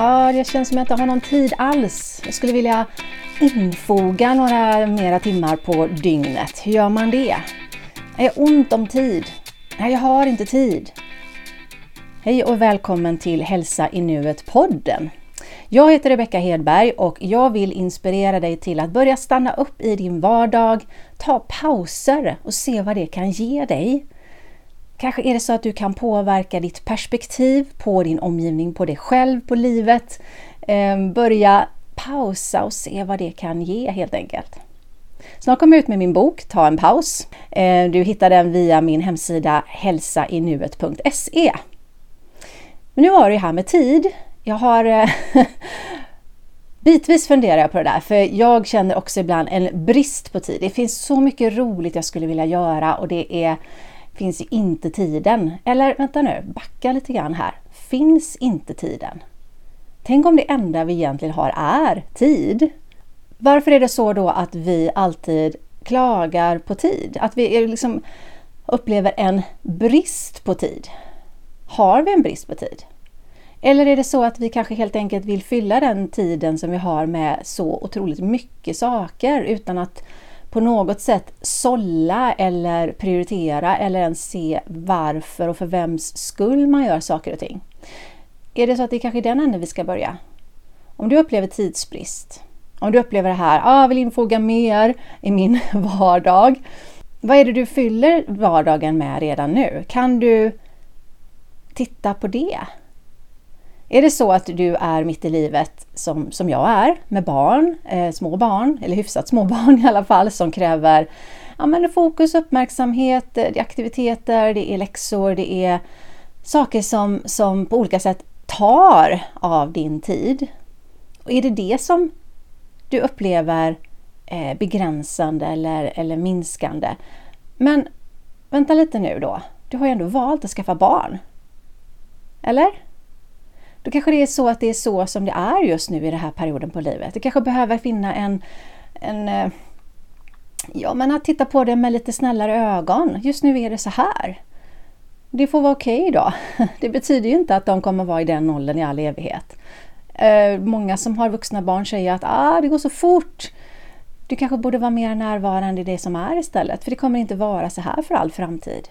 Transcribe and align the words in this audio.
Ja, 0.00 0.32
det 0.32 0.46
känns 0.46 0.68
som 0.68 0.78
att 0.78 0.90
jag 0.90 0.94
inte 0.94 1.02
har 1.02 1.06
någon 1.06 1.20
tid 1.20 1.52
alls. 1.58 2.22
Jag 2.24 2.34
skulle 2.34 2.52
vilja 2.52 2.86
infoga 3.40 4.34
några 4.34 4.86
mera 4.86 5.20
timmar 5.20 5.56
på 5.56 5.86
dygnet. 5.86 6.60
Hur 6.64 6.72
gör 6.72 6.88
man 6.88 7.10
det? 7.10 7.36
Är 8.18 8.24
har 8.24 8.32
ont 8.36 8.72
om 8.72 8.86
tid? 8.86 9.24
Nej, 9.78 9.92
jag 9.92 9.98
har 9.98 10.26
inte 10.26 10.46
tid. 10.46 10.90
Hej 12.22 12.44
och 12.44 12.62
välkommen 12.62 13.18
till 13.18 13.42
Hälsa 13.42 13.88
i 13.92 14.00
nuet-podden. 14.00 15.10
Jag 15.68 15.92
heter 15.92 16.10
Rebecka 16.10 16.38
Hedberg 16.38 16.90
och 16.90 17.16
jag 17.20 17.50
vill 17.50 17.72
inspirera 17.72 18.40
dig 18.40 18.56
till 18.56 18.80
att 18.80 18.90
börja 18.90 19.16
stanna 19.16 19.52
upp 19.52 19.80
i 19.80 19.96
din 19.96 20.20
vardag, 20.20 20.84
ta 21.18 21.38
pauser 21.38 22.36
och 22.42 22.54
se 22.54 22.82
vad 22.82 22.96
det 22.96 23.06
kan 23.06 23.30
ge 23.30 23.64
dig. 23.64 24.06
Kanske 25.00 25.22
är 25.22 25.34
det 25.34 25.40
så 25.40 25.52
att 25.52 25.62
du 25.62 25.72
kan 25.72 25.94
påverka 25.94 26.60
ditt 26.60 26.84
perspektiv 26.84 27.66
på 27.78 28.02
din 28.02 28.18
omgivning, 28.18 28.74
på 28.74 28.84
dig 28.84 28.96
själv, 28.96 29.40
på 29.40 29.54
livet. 29.54 30.22
Ehm, 30.68 31.12
börja 31.12 31.68
pausa 31.94 32.64
och 32.64 32.72
se 32.72 33.04
vad 33.04 33.18
det 33.18 33.30
kan 33.30 33.62
ge 33.62 33.90
helt 33.90 34.14
enkelt. 34.14 34.56
Snart 35.38 35.58
kommer 35.58 35.76
jag 35.76 35.82
ut 35.82 35.88
med 35.88 35.98
min 35.98 36.12
bok 36.12 36.44
Ta 36.48 36.66
en 36.66 36.76
paus. 36.76 37.28
Ehm, 37.50 37.92
du 37.92 38.02
hittar 38.02 38.30
den 38.30 38.52
via 38.52 38.80
min 38.80 39.00
hemsida 39.00 39.64
hälsainuet.se. 39.66 41.52
Men 42.94 43.02
nu 43.02 43.10
var 43.10 43.30
det 43.30 43.36
här 43.36 43.52
med 43.52 43.66
tid. 43.66 44.06
Jag 44.42 44.54
har 44.54 44.84
eh, 44.84 45.08
Bitvis 46.80 47.28
funderar 47.28 47.60
jag 47.60 47.72
på 47.72 47.78
det 47.78 47.84
där, 47.84 48.00
för 48.00 48.34
jag 48.34 48.66
känner 48.66 48.98
också 48.98 49.20
ibland 49.20 49.48
en 49.52 49.84
brist 49.84 50.32
på 50.32 50.40
tid. 50.40 50.60
Det 50.60 50.70
finns 50.70 50.98
så 50.98 51.20
mycket 51.20 51.56
roligt 51.56 51.94
jag 51.94 52.04
skulle 52.04 52.26
vilja 52.26 52.44
göra 52.44 52.94
och 52.94 53.08
det 53.08 53.44
är 53.44 53.56
finns 54.14 54.40
ju 54.40 54.44
inte 54.50 54.90
tiden. 54.90 55.52
Eller 55.64 55.94
vänta 55.98 56.22
nu, 56.22 56.42
backa 56.54 56.92
lite 56.92 57.12
grann 57.12 57.34
här. 57.34 57.54
Finns 57.70 58.36
inte 58.36 58.74
tiden? 58.74 59.22
Tänk 60.02 60.26
om 60.26 60.36
det 60.36 60.50
enda 60.50 60.84
vi 60.84 60.92
egentligen 60.92 61.34
har 61.34 61.52
är 61.56 62.04
tid? 62.14 62.70
Varför 63.38 63.70
är 63.70 63.80
det 63.80 63.88
så 63.88 64.12
då 64.12 64.28
att 64.28 64.54
vi 64.54 64.90
alltid 64.94 65.56
klagar 65.82 66.58
på 66.58 66.74
tid? 66.74 67.16
Att 67.20 67.36
vi 67.36 67.66
liksom 67.66 68.02
upplever 68.66 69.12
en 69.16 69.42
brist 69.62 70.44
på 70.44 70.54
tid? 70.54 70.88
Har 71.66 72.02
vi 72.02 72.12
en 72.12 72.22
brist 72.22 72.46
på 72.46 72.54
tid? 72.54 72.82
Eller 73.60 73.86
är 73.86 73.96
det 73.96 74.04
så 74.04 74.24
att 74.24 74.38
vi 74.38 74.48
kanske 74.48 74.74
helt 74.74 74.96
enkelt 74.96 75.24
vill 75.24 75.42
fylla 75.42 75.80
den 75.80 76.08
tiden 76.08 76.58
som 76.58 76.70
vi 76.70 76.76
har 76.76 77.06
med 77.06 77.40
så 77.42 77.78
otroligt 77.82 78.20
mycket 78.20 78.76
saker 78.76 79.42
utan 79.42 79.78
att 79.78 80.02
på 80.50 80.60
något 80.60 81.00
sätt 81.00 81.32
sålla 81.40 82.32
eller 82.32 82.92
prioritera 82.92 83.76
eller 83.76 84.00
ens 84.00 84.30
se 84.30 84.60
varför 84.66 85.48
och 85.48 85.56
för 85.56 85.66
vems 85.66 86.16
skull 86.16 86.66
man 86.66 86.84
gör 86.84 87.00
saker 87.00 87.32
och 87.32 87.38
ting. 87.38 87.60
Är 88.54 88.66
det 88.66 88.76
så 88.76 88.82
att 88.82 88.90
det 88.90 88.96
är 88.96 89.00
kanske 89.00 89.18
är 89.18 89.22
den 89.22 89.40
änden 89.40 89.60
vi 89.60 89.66
ska 89.66 89.84
börja? 89.84 90.18
Om 90.96 91.08
du 91.08 91.18
upplever 91.18 91.46
tidsbrist, 91.46 92.42
om 92.78 92.92
du 92.92 92.98
upplever 92.98 93.28
det 93.28 93.36
här, 93.36 93.60
ah, 93.64 93.80
jag 93.82 93.88
vill 93.88 93.98
infoga 93.98 94.38
mer 94.38 94.94
i 95.20 95.30
min 95.30 95.60
vardag. 95.72 96.62
Vad 97.20 97.36
är 97.36 97.44
det 97.44 97.52
du 97.52 97.66
fyller 97.66 98.24
vardagen 98.28 98.98
med 98.98 99.20
redan 99.20 99.52
nu? 99.52 99.84
Kan 99.88 100.20
du 100.20 100.52
titta 101.74 102.14
på 102.14 102.26
det? 102.26 102.58
Är 103.92 104.02
det 104.02 104.10
så 104.10 104.32
att 104.32 104.46
du 104.46 104.74
är 104.74 105.04
mitt 105.04 105.24
i 105.24 105.30
livet 105.30 105.86
som, 105.94 106.32
som 106.32 106.48
jag 106.48 106.68
är 106.68 106.96
med 107.08 107.24
barn, 107.24 107.76
eh, 107.84 108.12
små 108.12 108.36
barn, 108.36 108.78
eller 108.82 108.96
hyfsat 108.96 109.28
små 109.28 109.44
barn 109.44 109.78
i 109.84 109.88
alla 109.88 110.04
fall, 110.04 110.30
som 110.30 110.50
kräver 110.50 111.08
ja, 111.58 111.66
men 111.66 111.88
fokus, 111.88 112.34
uppmärksamhet, 112.34 113.38
eh, 113.38 113.44
det 113.52 113.58
är 113.58 113.60
aktiviteter, 113.60 114.54
det 114.54 114.72
är 114.72 114.78
läxor, 114.78 115.34
det 115.34 115.52
är 115.52 115.78
saker 116.42 116.82
som, 116.82 117.22
som 117.24 117.66
på 117.66 117.76
olika 117.76 118.00
sätt 118.00 118.24
tar 118.46 119.20
av 119.34 119.72
din 119.72 120.00
tid. 120.00 120.46
Och 121.24 121.32
är 121.32 121.42
det 121.42 121.50
det 121.50 121.80
som 121.80 122.10
du 122.88 123.00
upplever 123.00 123.78
eh, 124.26 124.58
begränsande 124.58 125.46
eller, 125.46 125.92
eller 125.94 126.16
minskande? 126.16 126.88
Men 127.56 127.88
vänta 128.50 128.74
lite 128.74 128.98
nu 128.98 129.18
då, 129.18 129.40
du 129.68 129.76
har 129.76 129.86
ju 129.86 129.92
ändå 129.92 130.04
valt 130.04 130.44
att 130.44 130.50
skaffa 130.50 130.74
barn. 130.74 131.18
Eller? 132.42 132.89
Då 133.82 133.90
kanske 133.90 134.10
det 134.10 134.22
är 134.22 134.26
så 134.26 134.48
att 134.48 134.60
det 134.60 134.66
är 134.66 134.74
så 134.74 135.06
som 135.06 135.24
det 135.24 135.32
är 135.32 135.62
just 135.62 135.90
nu 135.90 136.06
i 136.06 136.10
den 136.10 136.20
här 136.20 136.30
perioden 136.30 136.70
på 136.70 136.80
livet. 136.80 137.14
Du 137.14 137.20
kanske 137.20 137.40
behöver 137.40 137.78
finna 137.78 138.14
en, 138.14 138.42
en 138.94 139.28
eh, 139.28 139.50
Ja, 140.72 140.94
men 140.94 141.10
att 141.10 141.24
titta 141.24 141.44
på 141.44 141.64
det 141.64 141.76
med 141.76 141.92
lite 141.92 142.12
snällare 142.12 142.56
ögon. 142.56 143.18
Just 143.22 143.42
nu 143.42 143.60
är 143.60 143.70
det 143.70 143.78
så 143.78 143.90
här. 143.90 144.40
Det 145.30 145.46
får 145.46 145.60
vara 145.60 145.72
okej 145.72 146.00
okay 146.00 146.10
då. 146.10 146.32
Det 146.80 146.88
betyder 146.88 147.28
ju 147.30 147.36
inte 147.36 147.56
att 147.56 147.66
de 147.66 147.82
kommer 147.82 148.04
vara 148.04 148.20
i 148.20 148.24
den 148.24 148.50
åldern 148.50 148.78
i 148.78 148.84
all 148.84 148.98
evighet. 148.98 149.56
Eh, 150.14 150.60
många 150.60 150.96
som 150.96 151.18
har 151.18 151.28
vuxna 151.28 151.62
barn 151.62 151.86
säger 151.86 152.12
att 152.12 152.24
ah, 152.24 152.60
det 152.60 152.68
går 152.68 152.78
så 152.78 152.90
fort. 152.90 153.52
Du 154.26 154.36
kanske 154.36 154.56
borde 154.56 154.78
vara 154.78 154.90
mer 154.90 155.14
närvarande 155.14 155.80
i 155.80 155.84
det 155.84 155.98
som 155.98 156.16
är 156.16 156.38
istället, 156.38 156.84
för 156.84 156.90
det 156.90 156.96
kommer 156.96 157.18
inte 157.18 157.34
vara 157.34 157.70
så 157.70 157.80
här 157.80 158.02
för 158.02 158.14
all 158.14 158.30
framtid. 158.30 158.88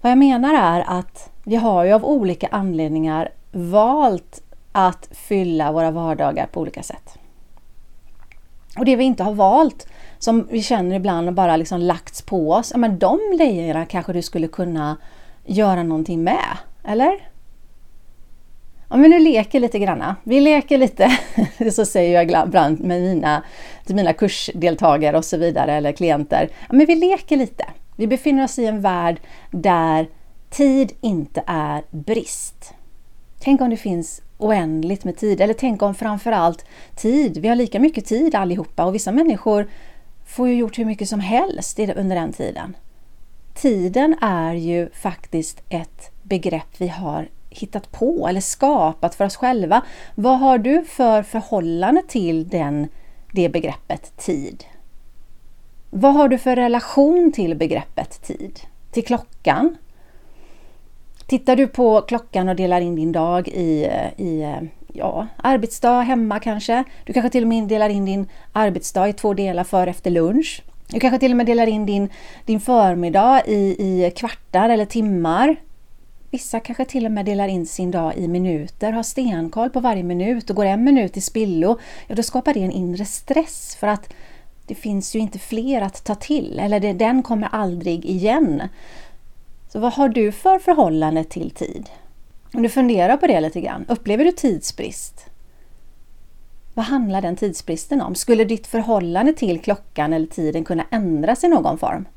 Vad 0.00 0.10
jag 0.10 0.18
menar 0.18 0.54
är 0.54 0.84
att 0.86 1.30
vi 1.44 1.56
har 1.56 1.84
ju 1.84 1.92
av 1.92 2.04
olika 2.04 2.48
anledningar 2.50 3.28
valt 3.52 4.42
att 4.72 5.08
fylla 5.10 5.72
våra 5.72 5.90
vardagar 5.90 6.46
på 6.46 6.60
olika 6.60 6.82
sätt. 6.82 7.18
Och 8.78 8.84
det 8.84 8.96
vi 8.96 9.04
inte 9.04 9.22
har 9.22 9.34
valt, 9.34 9.86
som 10.18 10.46
vi 10.50 10.62
känner 10.62 10.96
ibland 10.96 11.28
och 11.28 11.34
bara 11.34 11.56
liksom 11.56 11.80
lagts 11.80 12.22
på 12.22 12.52
oss, 12.52 12.70
ja, 12.72 12.78
men 12.78 12.98
de 12.98 13.18
lejerna 13.38 13.86
kanske 13.86 14.12
du 14.12 14.22
skulle 14.22 14.48
kunna 14.48 14.96
göra 15.44 15.82
någonting 15.82 16.24
med, 16.24 16.56
eller? 16.84 17.28
Om 18.88 19.02
vi 19.02 19.08
nu 19.08 19.18
leker 19.18 19.60
lite 19.60 19.78
granna. 19.78 20.16
Vi 20.22 20.40
leker 20.40 20.78
lite, 20.78 21.18
så 21.72 21.84
säger 21.84 22.14
jag 22.14 22.46
ibland 22.46 22.80
med 22.80 23.02
mina, 23.02 23.42
till 23.86 23.94
mina 23.94 24.12
kursdeltagare 24.12 25.18
och 25.18 25.24
så 25.24 25.36
vidare, 25.36 25.72
eller 25.72 25.92
klienter. 25.92 26.48
Ja, 26.50 26.76
men 26.76 26.86
vi 26.86 26.94
leker 26.94 27.36
lite. 27.36 27.64
Vi 28.00 28.06
befinner 28.06 28.44
oss 28.44 28.58
i 28.58 28.66
en 28.66 28.80
värld 28.80 29.20
där 29.50 30.08
tid 30.50 30.92
inte 31.00 31.42
är 31.46 31.82
brist. 31.90 32.74
Tänk 33.40 33.60
om 33.60 33.70
det 33.70 33.76
finns 33.76 34.22
oändligt 34.38 35.04
med 35.04 35.16
tid, 35.16 35.40
eller 35.40 35.54
tänk 35.54 35.82
om 35.82 35.94
framförallt 35.94 36.64
tid. 36.96 37.38
Vi 37.38 37.48
har 37.48 37.56
lika 37.56 37.80
mycket 37.80 38.06
tid 38.06 38.34
allihopa 38.34 38.84
och 38.84 38.94
vissa 38.94 39.12
människor 39.12 39.68
får 40.26 40.48
ju 40.48 40.54
gjort 40.54 40.78
hur 40.78 40.84
mycket 40.84 41.08
som 41.08 41.20
helst 41.20 41.78
under 41.78 42.16
den 42.16 42.32
tiden. 42.32 42.76
Tiden 43.54 44.16
är 44.20 44.54
ju 44.54 44.90
faktiskt 44.90 45.62
ett 45.68 46.10
begrepp 46.22 46.74
vi 46.78 46.88
har 46.88 47.28
hittat 47.50 47.92
på 47.92 48.28
eller 48.28 48.40
skapat 48.40 49.14
för 49.14 49.24
oss 49.24 49.36
själva. 49.36 49.82
Vad 50.14 50.38
har 50.38 50.58
du 50.58 50.84
för 50.84 51.22
förhållande 51.22 52.02
till 52.08 52.48
den, 52.48 52.88
det 53.32 53.48
begreppet 53.48 54.16
tid? 54.16 54.64
Vad 55.90 56.14
har 56.14 56.28
du 56.28 56.38
för 56.38 56.56
relation 56.56 57.32
till 57.32 57.56
begreppet 57.56 58.22
tid? 58.22 58.60
Till 58.90 59.04
klockan? 59.04 59.76
Tittar 61.26 61.56
du 61.56 61.66
på 61.66 62.00
klockan 62.00 62.48
och 62.48 62.56
delar 62.56 62.80
in 62.80 62.94
din 62.94 63.12
dag 63.12 63.48
i, 63.48 63.90
i 64.16 64.58
ja, 64.92 65.26
arbetsdag 65.36 66.00
hemma 66.00 66.40
kanske. 66.40 66.84
Du 67.04 67.12
kanske 67.12 67.30
till 67.30 67.42
och 67.42 67.48
med 67.48 67.68
delar 67.68 67.88
in 67.88 68.04
din 68.04 68.26
arbetsdag 68.52 69.08
i 69.08 69.12
två 69.12 69.34
delar 69.34 69.64
för 69.64 69.86
efter 69.86 70.10
lunch. 70.10 70.62
Du 70.88 71.00
kanske 71.00 71.18
till 71.18 71.30
och 71.30 71.36
med 71.36 71.46
delar 71.46 71.66
in 71.66 71.86
din, 71.86 72.08
din 72.44 72.60
förmiddag 72.60 73.42
i, 73.46 73.76
i 73.78 74.10
kvartar 74.10 74.68
eller 74.68 74.84
timmar. 74.84 75.56
Vissa 76.30 76.60
kanske 76.60 76.84
till 76.84 77.06
och 77.06 77.12
med 77.12 77.24
delar 77.24 77.48
in 77.48 77.66
sin 77.66 77.90
dag 77.90 78.16
i 78.16 78.28
minuter, 78.28 78.92
har 78.92 79.02
stenkoll 79.02 79.70
på 79.70 79.80
varje 79.80 80.02
minut 80.02 80.50
och 80.50 80.56
går 80.56 80.64
en 80.64 80.84
minut 80.84 81.16
i 81.16 81.20
spillo. 81.20 81.78
Ja, 82.06 82.14
då 82.14 82.22
skapar 82.22 82.54
det 82.54 82.60
en 82.60 82.72
inre 82.72 83.04
stress 83.04 83.76
för 83.80 83.86
att 83.86 84.14
det 84.70 84.74
finns 84.74 85.16
ju 85.16 85.18
inte 85.18 85.38
fler 85.38 85.80
att 85.80 86.04
ta 86.04 86.14
till, 86.14 86.58
eller 86.58 86.80
det, 86.80 86.92
den 86.92 87.22
kommer 87.22 87.48
aldrig 87.52 88.04
igen. 88.04 88.62
Så 89.68 89.78
vad 89.80 89.92
har 89.92 90.08
du 90.08 90.32
för 90.32 90.58
förhållande 90.58 91.24
till 91.24 91.50
tid? 91.50 91.90
Om 92.54 92.62
du 92.62 92.68
funderar 92.68 93.16
på 93.16 93.26
det 93.26 93.40
lite 93.40 93.60
grann, 93.60 93.84
upplever 93.88 94.24
du 94.24 94.32
tidsbrist? 94.32 95.26
Vad 96.74 96.84
handlar 96.84 97.22
den 97.22 97.36
tidsbristen 97.36 98.00
om? 98.00 98.14
Skulle 98.14 98.44
ditt 98.44 98.66
förhållande 98.66 99.32
till 99.32 99.60
klockan 99.60 100.12
eller 100.12 100.26
tiden 100.26 100.64
kunna 100.64 100.84
ändras 100.90 101.44
i 101.44 101.48
någon 101.48 101.78
form? 101.78 102.08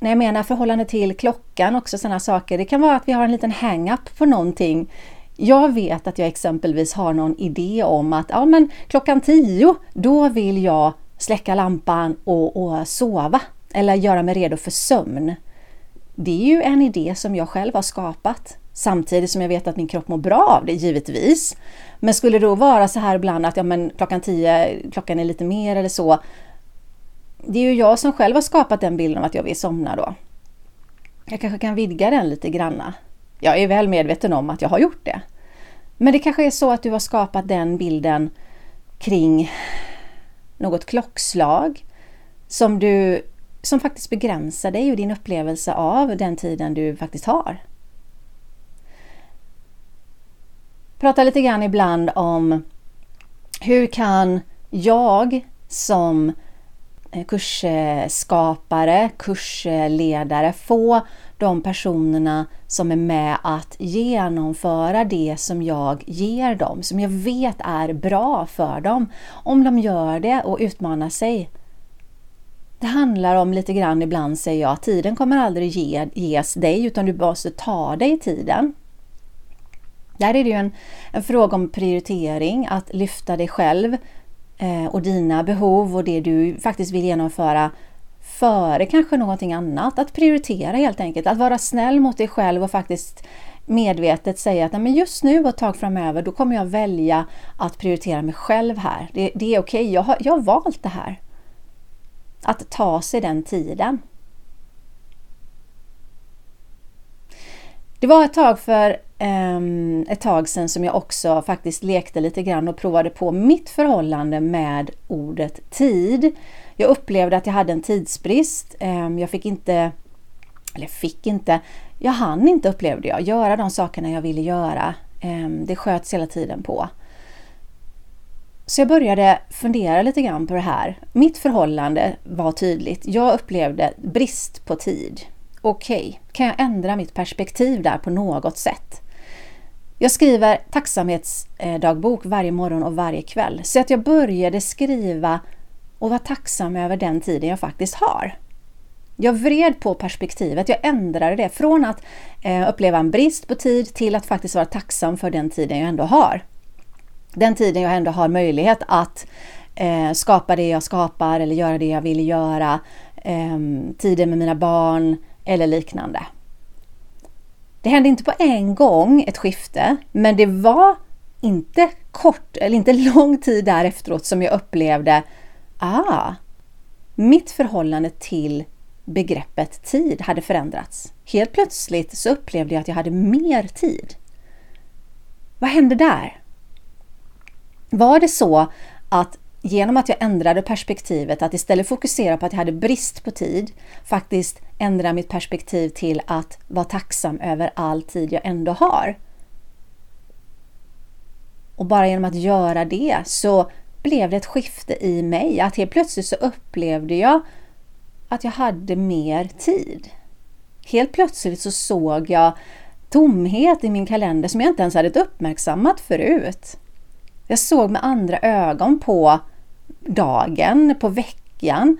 När 0.00 0.10
jag 0.10 0.18
menar 0.18 0.42
förhållande 0.42 0.84
till 0.84 1.16
klockan, 1.16 1.76
också 1.76 1.98
sådana 1.98 2.20
saker, 2.20 2.58
det 2.58 2.64
kan 2.64 2.80
vara 2.80 2.96
att 2.96 3.08
vi 3.08 3.12
har 3.12 3.24
en 3.24 3.32
liten 3.32 3.52
hang-up 3.52 4.18
på 4.18 4.26
någonting 4.26 4.90
jag 5.36 5.74
vet 5.74 6.06
att 6.06 6.18
jag 6.18 6.28
exempelvis 6.28 6.92
har 6.92 7.12
någon 7.12 7.38
idé 7.38 7.82
om 7.84 8.12
att 8.12 8.26
ja, 8.28 8.44
men 8.44 8.70
klockan 8.88 9.20
tio, 9.20 9.74
då 9.92 10.28
vill 10.28 10.64
jag 10.64 10.92
släcka 11.18 11.54
lampan 11.54 12.16
och, 12.24 12.56
och 12.56 12.88
sova 12.88 13.40
eller 13.74 13.94
göra 13.94 14.22
mig 14.22 14.34
redo 14.34 14.56
för 14.56 14.70
sömn. 14.70 15.34
Det 16.14 16.30
är 16.30 16.46
ju 16.46 16.62
en 16.62 16.82
idé 16.82 17.14
som 17.14 17.36
jag 17.36 17.48
själv 17.48 17.74
har 17.74 17.82
skapat 17.82 18.58
samtidigt 18.72 19.30
som 19.30 19.42
jag 19.42 19.48
vet 19.48 19.66
att 19.66 19.76
min 19.76 19.88
kropp 19.88 20.08
mår 20.08 20.16
bra 20.16 20.58
av 20.60 20.66
det 20.66 20.72
givetvis. 20.72 21.56
Men 22.00 22.14
skulle 22.14 22.38
det 22.38 22.46
då 22.46 22.54
vara 22.54 22.88
så 22.88 23.00
här 23.00 23.16
ibland 23.16 23.46
att 23.46 23.56
ja, 23.56 23.62
men 23.62 23.90
klockan 23.96 24.20
tio, 24.20 24.80
klockan 24.92 25.20
är 25.20 25.24
lite 25.24 25.44
mer 25.44 25.76
eller 25.76 25.88
så. 25.88 26.18
Det 27.46 27.58
är 27.58 27.62
ju 27.62 27.74
jag 27.74 27.98
som 27.98 28.12
själv 28.12 28.34
har 28.34 28.42
skapat 28.42 28.80
den 28.80 28.96
bilden 28.96 29.18
av 29.18 29.24
att 29.24 29.34
jag 29.34 29.42
vill 29.42 29.56
somna 29.56 29.96
då. 29.96 30.14
Jag 31.24 31.40
kanske 31.40 31.58
kan 31.58 31.74
vidga 31.74 32.10
den 32.10 32.28
lite 32.28 32.50
granna. 32.50 32.94
Jag 33.44 33.58
är 33.58 33.66
väl 33.66 33.88
medveten 33.88 34.32
om 34.32 34.50
att 34.50 34.62
jag 34.62 34.68
har 34.68 34.78
gjort 34.78 35.04
det. 35.04 35.20
Men 35.96 36.12
det 36.12 36.18
kanske 36.18 36.46
är 36.46 36.50
så 36.50 36.70
att 36.70 36.82
du 36.82 36.90
har 36.90 36.98
skapat 36.98 37.48
den 37.48 37.76
bilden 37.76 38.30
kring 38.98 39.50
något 40.56 40.84
klockslag 40.84 41.84
som, 42.48 42.78
du, 42.78 43.22
som 43.62 43.80
faktiskt 43.80 44.10
begränsar 44.10 44.70
dig 44.70 44.90
och 44.90 44.96
din 44.96 45.10
upplevelse 45.10 45.74
av 45.74 46.16
den 46.16 46.36
tiden 46.36 46.74
du 46.74 46.96
faktiskt 46.96 47.24
har. 47.24 47.62
Prata 50.98 51.24
lite 51.24 51.40
grann 51.40 51.62
ibland 51.62 52.10
om 52.14 52.64
hur 53.60 53.86
kan 53.86 54.40
jag 54.70 55.46
som 55.68 56.32
kursskapare, 57.28 59.10
kursledare 59.16 60.52
få 60.52 61.00
de 61.38 61.62
personerna 61.62 62.46
som 62.66 62.92
är 62.92 62.96
med 62.96 63.36
att 63.42 63.76
genomföra 63.78 65.04
det 65.04 65.34
som 65.38 65.62
jag 65.62 66.04
ger 66.06 66.54
dem, 66.54 66.82
som 66.82 67.00
jag 67.00 67.08
vet 67.08 67.56
är 67.58 67.92
bra 67.92 68.46
för 68.46 68.80
dem. 68.80 69.06
Om 69.30 69.64
de 69.64 69.78
gör 69.78 70.20
det 70.20 70.42
och 70.42 70.58
utmanar 70.60 71.08
sig. 71.08 71.50
Det 72.78 72.86
handlar 72.86 73.36
om 73.36 73.52
lite 73.52 73.72
grann 73.72 74.02
ibland 74.02 74.38
säger 74.38 74.62
jag, 74.62 74.82
tiden 74.82 75.16
kommer 75.16 75.36
aldrig 75.36 75.68
ge, 75.68 76.08
ges 76.14 76.54
dig 76.54 76.84
utan 76.84 77.06
du 77.06 77.12
måste 77.12 77.50
ta 77.50 77.96
dig 77.96 78.18
tiden. 78.20 78.74
Där 80.18 80.34
är 80.34 80.44
det 80.44 80.50
ju 80.50 80.56
en, 80.56 80.72
en 81.12 81.22
fråga 81.22 81.54
om 81.54 81.68
prioritering, 81.68 82.66
att 82.70 82.94
lyfta 82.94 83.36
dig 83.36 83.48
själv 83.48 83.96
eh, 84.58 84.86
och 84.86 85.02
dina 85.02 85.42
behov 85.42 85.96
och 85.96 86.04
det 86.04 86.20
du 86.20 86.56
faktiskt 86.60 86.92
vill 86.92 87.04
genomföra 87.04 87.70
före 88.24 88.86
kanske 88.86 89.16
någonting 89.16 89.52
annat. 89.52 89.98
Att 89.98 90.12
prioritera 90.12 90.76
helt 90.76 91.00
enkelt, 91.00 91.26
att 91.26 91.38
vara 91.38 91.58
snäll 91.58 92.00
mot 92.00 92.18
dig 92.18 92.28
själv 92.28 92.62
och 92.62 92.70
faktiskt 92.70 93.26
medvetet 93.66 94.38
säga 94.38 94.66
att 94.66 94.72
men 94.72 94.94
just 94.94 95.24
nu 95.24 95.40
och 95.40 95.48
ett 95.48 95.56
tag 95.56 95.76
framöver 95.76 96.22
då 96.22 96.32
kommer 96.32 96.56
jag 96.56 96.64
välja 96.64 97.26
att 97.56 97.78
prioritera 97.78 98.22
mig 98.22 98.34
själv 98.34 98.78
här. 98.78 99.08
Det, 99.12 99.30
det 99.34 99.54
är 99.54 99.60
okej, 99.60 99.80
okay. 99.80 99.92
jag, 99.92 100.02
har, 100.02 100.16
jag 100.20 100.32
har 100.32 100.40
valt 100.40 100.82
det 100.82 100.88
här. 100.88 101.20
Att 102.42 102.70
ta 102.70 103.02
sig 103.02 103.20
den 103.20 103.42
tiden. 103.42 103.98
Det 107.98 108.06
var 108.06 108.24
ett 108.24 108.34
tag 108.34 108.58
för 108.58 108.96
um, 109.20 110.06
ett 110.08 110.20
tag 110.20 110.48
sedan 110.48 110.68
som 110.68 110.84
jag 110.84 110.94
också 110.94 111.42
faktiskt 111.42 111.82
lekte 111.82 112.20
lite 112.20 112.42
grann 112.42 112.68
och 112.68 112.76
provade 112.76 113.10
på 113.10 113.32
mitt 113.32 113.70
förhållande 113.70 114.40
med 114.40 114.90
ordet 115.08 115.70
tid. 115.70 116.36
Jag 116.76 116.90
upplevde 116.90 117.36
att 117.36 117.46
jag 117.46 117.54
hade 117.54 117.72
en 117.72 117.82
tidsbrist. 117.82 118.74
Ehm, 118.80 119.18
jag 119.18 119.30
fick 119.30 119.46
inte, 119.46 119.92
eller 120.74 120.86
fick 120.86 121.26
inte, 121.26 121.60
jag 121.98 122.12
hann 122.12 122.48
inte 122.48 122.68
upplevde 122.68 123.08
jag, 123.08 123.20
göra 123.20 123.56
de 123.56 123.70
sakerna 123.70 124.10
jag 124.10 124.22
ville 124.22 124.40
göra. 124.40 124.94
Ehm, 125.20 125.66
det 125.66 125.76
sköts 125.76 126.14
hela 126.14 126.26
tiden 126.26 126.62
på. 126.62 126.88
Så 128.66 128.80
jag 128.80 128.88
började 128.88 129.38
fundera 129.50 130.02
lite 130.02 130.22
grann 130.22 130.46
på 130.46 130.54
det 130.54 130.60
här. 130.60 130.98
Mitt 131.12 131.38
förhållande 131.38 132.16
var 132.24 132.52
tydligt. 132.52 133.06
Jag 133.06 133.34
upplevde 133.34 133.92
brist 133.96 134.64
på 134.64 134.76
tid 134.76 135.20
okej, 135.64 136.08
okay, 136.08 136.18
kan 136.32 136.46
jag 136.46 136.54
ändra 136.58 136.96
mitt 136.96 137.14
perspektiv 137.14 137.82
där 137.82 137.98
på 137.98 138.10
något 138.10 138.58
sätt? 138.58 139.00
Jag 139.98 140.10
skriver 140.10 140.60
tacksamhetsdagbok 140.70 142.24
varje 142.24 142.52
morgon 142.52 142.82
och 142.82 142.96
varje 142.96 143.22
kväll. 143.22 143.60
Så 143.64 143.80
att 143.80 143.90
jag 143.90 144.02
började 144.02 144.60
skriva 144.60 145.40
och 145.98 146.10
vara 146.10 146.18
tacksam 146.18 146.76
över 146.76 146.96
den 146.96 147.20
tiden 147.20 147.50
jag 147.50 147.60
faktiskt 147.60 147.94
har. 147.94 148.38
Jag 149.16 149.32
vred 149.32 149.80
på 149.80 149.94
perspektivet, 149.94 150.68
jag 150.68 150.78
ändrade 150.82 151.36
det 151.36 151.48
från 151.48 151.84
att 151.84 152.02
eh, 152.42 152.68
uppleva 152.68 152.98
en 152.98 153.10
brist 153.10 153.48
på 153.48 153.54
tid 153.54 153.94
till 153.94 154.14
att 154.14 154.26
faktiskt 154.26 154.54
vara 154.54 154.64
tacksam 154.64 155.16
för 155.16 155.30
den 155.30 155.50
tiden 155.50 155.78
jag 155.78 155.88
ändå 155.88 156.04
har. 156.04 156.44
Den 157.34 157.54
tiden 157.54 157.82
jag 157.82 157.94
ändå 157.94 158.10
har 158.10 158.28
möjlighet 158.28 158.78
att 158.88 159.26
eh, 159.74 160.12
skapa 160.12 160.56
det 160.56 160.68
jag 160.68 160.82
skapar 160.82 161.40
eller 161.40 161.54
göra 161.54 161.78
det 161.78 161.88
jag 161.88 162.02
vill 162.02 162.28
göra. 162.28 162.80
Ehm, 163.16 163.94
tiden 163.98 164.30
med 164.30 164.38
mina 164.38 164.54
barn, 164.54 165.16
eller 165.44 165.66
liknande. 165.66 166.20
Det 167.82 167.88
hände 167.90 168.08
inte 168.08 168.24
på 168.24 168.32
en 168.38 168.74
gång 168.74 169.24
ett 169.28 169.38
skifte, 169.38 169.96
men 170.12 170.36
det 170.36 170.46
var 170.46 170.96
inte 171.40 171.90
kort 172.10 172.56
eller 172.56 172.76
inte 172.76 172.92
lång 172.92 173.38
tid 173.38 173.64
därefteråt 173.64 174.24
som 174.24 174.42
jag 174.42 174.52
upplevde 174.52 175.22
ah, 175.84 176.34
mitt 177.14 177.50
förhållande 177.50 178.10
till 178.10 178.64
begreppet 179.04 179.82
tid 179.82 180.20
hade 180.22 180.40
förändrats. 180.40 181.12
Helt 181.24 181.52
plötsligt 181.52 182.16
så 182.16 182.30
upplevde 182.30 182.74
jag 182.74 182.80
att 182.80 182.88
jag 182.88 182.94
hade 182.94 183.10
mer 183.10 183.62
tid. 183.62 184.14
Vad 185.58 185.70
hände 185.70 185.94
där? 185.94 186.42
Var 187.90 188.20
det 188.20 188.28
så 188.28 188.66
att 189.08 189.38
genom 189.62 189.96
att 189.96 190.08
jag 190.08 190.18
ändrade 190.20 190.62
perspektivet, 190.62 191.42
att 191.42 191.54
istället 191.54 191.88
fokusera 191.88 192.36
på 192.36 192.46
att 192.46 192.52
jag 192.52 192.58
hade 192.58 192.72
brist 192.72 193.24
på 193.24 193.30
tid, 193.30 193.72
faktiskt 194.04 194.60
ändra 194.78 195.12
mitt 195.12 195.28
perspektiv 195.28 195.88
till 195.88 196.20
att 196.26 196.58
vara 196.68 196.84
tacksam 196.84 197.40
över 197.40 197.70
all 197.74 198.02
tid 198.02 198.32
jag 198.32 198.42
ändå 198.44 198.72
har. 198.72 199.18
Och 201.76 201.86
bara 201.86 202.08
genom 202.08 202.24
att 202.24 202.34
göra 202.34 202.84
det 202.84 203.18
så 203.24 203.70
blev 204.04 204.30
det 204.30 204.36
ett 204.36 204.46
skifte 204.46 205.06
i 205.06 205.22
mig. 205.22 205.60
Att 205.60 205.76
helt 205.76 205.90
plötsligt 205.90 206.26
så 206.26 206.36
upplevde 206.36 207.14
jag 207.14 207.40
att 208.28 208.44
jag 208.44 208.50
hade 208.50 208.96
mer 208.96 209.44
tid. 209.58 210.08
Helt 210.86 211.12
plötsligt 211.12 211.60
så 211.60 211.70
såg 211.70 212.30
jag 212.30 212.52
tomhet 213.10 213.84
i 213.84 213.90
min 213.90 214.06
kalender 214.06 214.48
som 214.48 214.60
jag 214.60 214.70
inte 214.70 214.82
ens 214.82 214.94
hade 214.94 215.20
uppmärksammat 215.20 216.00
förut. 216.00 216.76
Jag 217.46 217.58
såg 217.58 217.90
med 217.90 218.04
andra 218.04 218.38
ögon 218.38 219.00
på 219.00 219.38
dagen, 220.00 220.94
på 221.00 221.08
veckan 221.08 221.98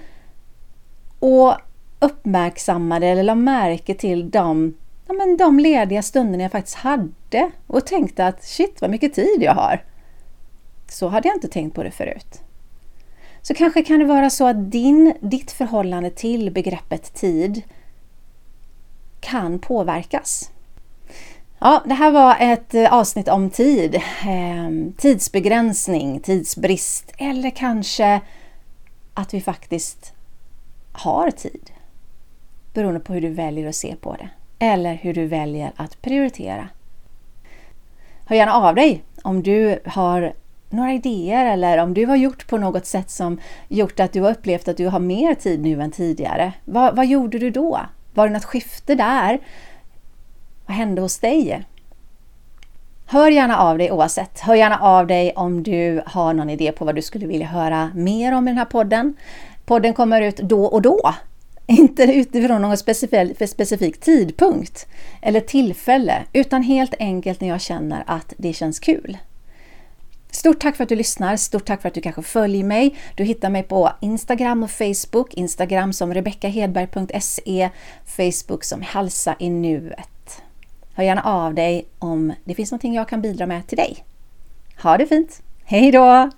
och 1.19 1.55
uppmärksammade 1.99 3.07
eller 3.07 3.23
la 3.23 3.35
märke 3.35 3.95
till 3.95 4.31
de, 4.31 4.75
ja, 5.07 5.15
men 5.15 5.37
de 5.37 5.59
lediga 5.59 6.03
stunderna 6.03 6.43
jag 6.43 6.53
faktiskt 6.53 6.77
hade 6.77 7.51
och 7.67 7.87
tänkte 7.87 8.27
att 8.27 8.45
shit 8.45 8.81
vad 8.81 8.91
mycket 8.91 9.15
tid 9.15 9.39
jag 9.43 9.55
har. 9.55 9.83
Så 10.95 11.09
hade 11.09 11.29
jag 11.29 11.37
inte 11.37 11.49
tänkt 11.49 11.75
på 11.75 11.83
det 11.83 11.91
förut. 11.91 12.41
Så 13.43 13.55
kanske 13.55 13.83
kan 13.83 13.99
det 13.99 14.05
vara 14.05 14.31
så 14.31 14.47
att 14.47 14.71
din, 14.71 15.15
ditt 15.21 15.53
förhållande 15.53 16.11
till 16.11 16.51
begreppet 16.51 17.15
tid 17.15 17.63
kan 19.21 19.59
påverkas. 19.59 20.51
Ja, 21.59 21.83
det 21.87 21.95
här 21.95 22.11
var 22.11 22.37
ett 22.41 22.75
eh, 22.75 22.93
avsnitt 22.93 23.29
om 23.29 23.51
tid. 23.51 24.01
Ehm, 24.27 24.93
tidsbegränsning, 24.93 26.21
tidsbrist 26.21 27.13
eller 27.19 27.51
kanske 27.51 28.21
att 29.15 29.35
vi 29.35 29.41
faktiskt 29.41 30.13
har 30.93 31.31
tid. 31.31 31.71
Beroende 32.75 33.01
på 33.01 33.13
hur 33.13 33.21
du 33.21 33.31
väljer 33.31 33.69
att 33.69 33.75
se 33.75 33.97
på 33.97 34.17
det. 34.17 34.29
Eller 34.59 34.95
hur 34.95 35.15
du 35.15 35.27
väljer 35.27 35.73
att 35.77 36.03
prioritera. 36.03 36.69
Hör 38.27 38.37
gärna 38.37 38.55
av 38.55 38.75
dig 38.75 39.03
om 39.23 39.43
du 39.43 39.79
har 39.87 40.35
några 40.71 40.93
idéer 40.93 41.47
eller 41.47 41.79
om 41.79 41.95
du 41.95 42.07
har 42.07 42.17
gjort 42.17 42.47
på 42.47 42.59
något 42.59 42.87
sätt 42.87 43.11
som 43.11 43.41
gjort 43.69 44.01
att 44.01 44.13
du 44.13 44.21
har 44.21 44.31
upplevt 44.31 44.69
att 44.69 44.77
du 44.77 44.87
har 44.87 44.99
mer 44.99 45.35
tid 45.35 45.61
nu 45.61 45.83
än 45.83 45.91
tidigare. 45.91 46.53
Vad, 46.65 46.97
vad 46.97 47.07
gjorde 47.07 47.39
du 47.39 47.51
då? 47.51 47.81
Var 48.15 48.27
det 48.29 48.33
något 48.33 48.45
skifte 48.45 48.95
där? 48.95 49.39
Vad 50.67 50.77
hände 50.77 51.03
hos 51.03 51.19
dig? 51.19 51.65
Hör 53.07 53.31
gärna 53.31 53.59
av 53.59 53.79
dig 53.79 53.93
oavsett. 53.93 54.41
Hör 54.41 54.55
gärna 54.55 54.79
av 54.79 55.07
dig 55.07 55.33
om 55.37 55.63
du 55.63 56.03
har 56.07 56.35
någon 56.35 56.51
idé 56.51 56.73
på 56.73 56.85
vad 56.85 56.95
du 56.95 57.03
skulle 57.03 57.27
vilja 57.27 57.47
höra 57.47 57.91
mer 57.95 58.35
om 58.35 58.49
i 58.49 58.51
den 58.51 58.59
här 58.59 58.65
podden. 58.65 59.17
Podden 59.65 59.95
kommer 59.95 60.21
ut 60.21 60.37
då 60.37 60.65
och 60.65 60.83
då. 60.83 61.15
Inte 61.67 62.03
utifrån 62.03 62.63
någon 62.63 62.77
specifik, 62.77 63.49
specifik 63.49 64.01
tidpunkt 64.01 64.87
eller 65.23 65.41
tillfälle, 65.41 66.23
utan 66.33 66.63
helt 66.63 66.95
enkelt 66.99 67.41
när 67.41 67.49
jag 67.49 67.61
känner 67.61 68.05
att 68.07 68.35
det 68.37 68.53
känns 68.53 68.79
kul. 68.79 69.19
Stort 70.35 70.61
tack 70.61 70.77
för 70.77 70.83
att 70.83 70.89
du 70.89 70.97
lyssnar, 70.97 71.37
stort 71.37 71.65
tack 71.65 71.83
för 71.83 71.89
att 71.89 71.95
du 71.95 72.01
kanske 72.01 72.23
följer 72.23 72.65
mig. 72.65 72.97
Du 73.15 73.25
hittar 73.25 73.51
mig 73.51 73.63
på 73.63 73.91
Instagram 74.01 74.63
och 74.63 74.71
Facebook. 74.71 75.35
Instagram 75.35 75.93
som 75.93 76.15
rebeckahedberg.se, 76.15 77.71
Facebook 78.07 78.65
som 78.65 78.83
Halsa 78.83 79.37
i 79.39 79.51
nuet. 79.51 80.43
Hör 80.95 81.05
gärna 81.05 81.23
av 81.23 81.55
dig 81.55 81.89
om 81.99 82.33
det 82.45 82.55
finns 82.55 82.71
någonting 82.71 82.95
jag 82.95 83.09
kan 83.09 83.23
bidra 83.23 83.47
med 83.47 83.67
till 83.67 83.77
dig. 83.77 84.05
Ha 84.83 84.97
det 84.97 85.07
fint! 85.07 85.43
Hej 85.65 85.93
då! 85.93 86.31